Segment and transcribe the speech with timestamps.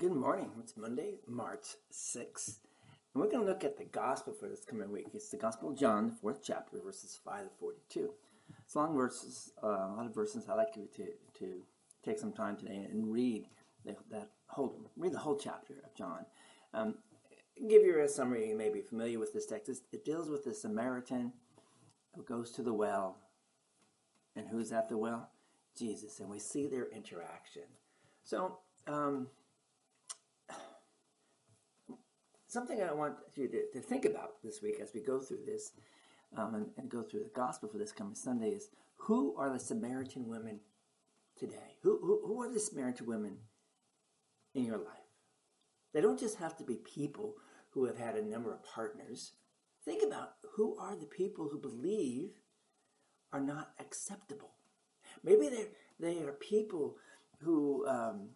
[0.00, 0.48] Good morning.
[0.58, 2.56] It's Monday, March 6th.
[3.12, 5.08] And we're going to look at the gospel for this coming week.
[5.12, 8.10] It's the Gospel of John, the fourth chapter, verses 5 to 42.
[8.64, 10.46] It's a long verses, uh, a lot of verses.
[10.48, 11.08] I'd like you to,
[11.40, 11.60] to
[12.02, 13.44] take some time today and read
[13.84, 16.24] the, that whole, read the whole chapter of John.
[16.72, 16.94] Um,
[17.68, 18.48] give you a summary.
[18.48, 19.68] You may be familiar with this text.
[19.92, 21.30] It deals with the Samaritan
[22.16, 23.18] who goes to the well.
[24.34, 25.28] And who's at the well?
[25.78, 26.20] Jesus.
[26.20, 27.64] And we see their interaction.
[28.24, 29.26] So, um,
[32.50, 35.72] something I want you to, to, think about this week as we go through this
[36.36, 39.58] um, and, and, go through the gospel for this coming Sunday is who are the
[39.58, 40.58] Samaritan women
[41.38, 41.76] today?
[41.82, 43.36] Who, who, who are the Samaritan women
[44.54, 44.86] in your life?
[45.92, 47.34] They don't just have to be people
[47.70, 49.32] who have had a number of partners.
[49.84, 52.30] Think about who are the people who believe
[53.32, 54.50] are not acceptable.
[55.22, 55.66] Maybe they're,
[55.98, 56.96] they are people
[57.42, 58.30] who um,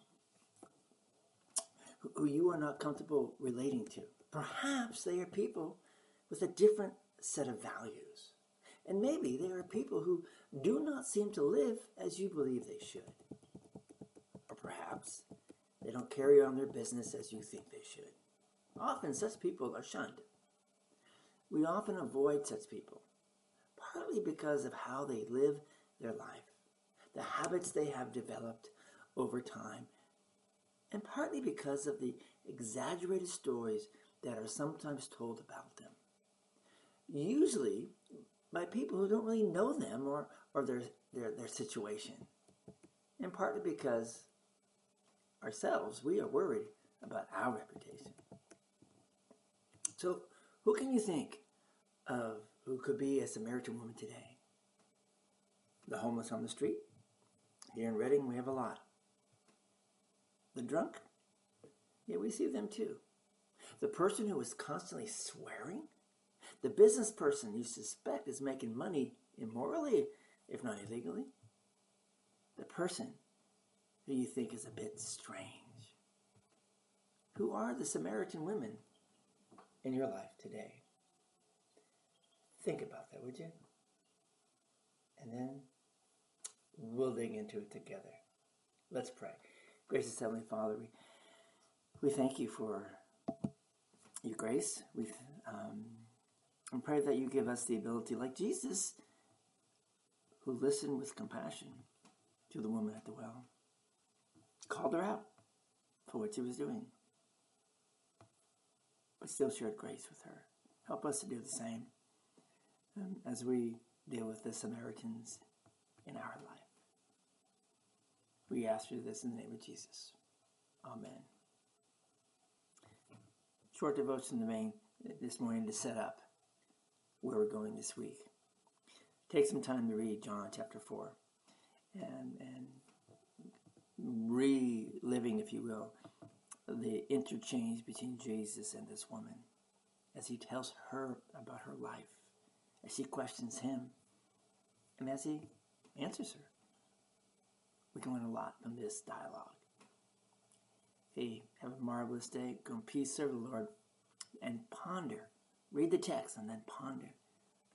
[2.15, 4.01] who you are not comfortable relating to.
[4.31, 5.77] Perhaps they are people
[6.29, 8.31] with a different set of values.
[8.87, 10.25] And maybe they are people who
[10.61, 13.01] do not seem to live as you believe they should.
[14.49, 15.23] Or perhaps
[15.83, 18.11] they don't carry on their business as you think they should.
[18.79, 20.21] Often such people are shunned.
[21.49, 23.01] We often avoid such people,
[23.77, 25.61] partly because of how they live
[26.01, 26.53] their life,
[27.13, 28.69] the habits they have developed
[29.15, 29.87] over time,
[30.95, 32.15] and partly because of the
[32.47, 33.89] exaggerated stories
[34.23, 35.89] that are sometimes told about them.
[37.09, 37.89] Usually
[38.53, 42.13] by people who don't really know them or, or their, their, their situation.
[43.21, 44.23] And partly because
[45.43, 46.67] ourselves, we are worried
[47.03, 48.13] about our reputation.
[49.97, 50.21] So,
[50.63, 51.39] who can you think
[52.07, 54.37] of who could be a Samaritan woman today?
[55.89, 56.77] The homeless on the street?
[57.75, 58.84] Here in Reading, we have a lot.
[60.55, 60.97] The drunk?
[62.07, 62.97] Yeah, we see them too.
[63.81, 65.83] The person who is constantly swearing?
[66.61, 70.07] The business person you suspect is making money immorally,
[70.47, 71.25] if not illegally?
[72.57, 73.13] The person
[74.05, 75.49] who you think is a bit strange?
[77.37, 78.77] Who are the Samaritan women
[79.83, 80.83] in your life today?
[82.63, 83.51] Think about that, would you?
[85.21, 85.59] And then
[86.77, 88.13] we'll dig into it together.
[88.89, 89.31] Let's pray.
[89.87, 90.87] Gracious Heavenly Father, we,
[92.01, 92.87] we thank you for
[94.23, 94.81] your grace.
[94.95, 95.05] We
[95.47, 95.85] um,
[96.71, 98.93] and pray that you give us the ability, like Jesus,
[100.43, 101.67] who listened with compassion
[102.51, 103.45] to the woman at the well,
[104.67, 105.25] called her out
[106.09, 106.87] for what she was doing,
[109.19, 110.41] but still shared grace with her.
[110.87, 111.83] Help us to do the same
[112.97, 113.75] um, as we
[114.09, 115.39] deal with the Samaritans
[116.05, 116.64] in our life.
[118.49, 120.11] We ask you this in the name of Jesus.
[120.85, 121.23] Amen.
[123.73, 124.73] Short devotion to main
[125.21, 126.19] this morning to set up
[127.21, 128.17] where we're going this week.
[129.31, 131.11] Take some time to read John chapter 4
[131.95, 132.67] and, and
[133.97, 135.91] reliving, if you will,
[136.67, 139.35] the interchange between Jesus and this woman
[140.17, 142.05] as he tells her about her life,
[142.85, 143.87] as she questions him,
[144.99, 145.49] and as he
[145.99, 146.54] answers her.
[147.95, 149.53] We can learn a lot from this dialogue.
[151.15, 152.57] Hey, have a marvelous day.
[152.65, 153.67] Go in peace, serve the Lord,
[154.41, 155.29] and ponder.
[155.71, 157.13] Read the text and then ponder.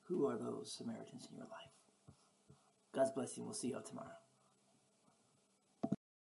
[0.04, 1.72] Who are those Samaritans in your life?
[2.94, 3.44] God's blessing.
[3.44, 4.08] We'll see you all tomorrow.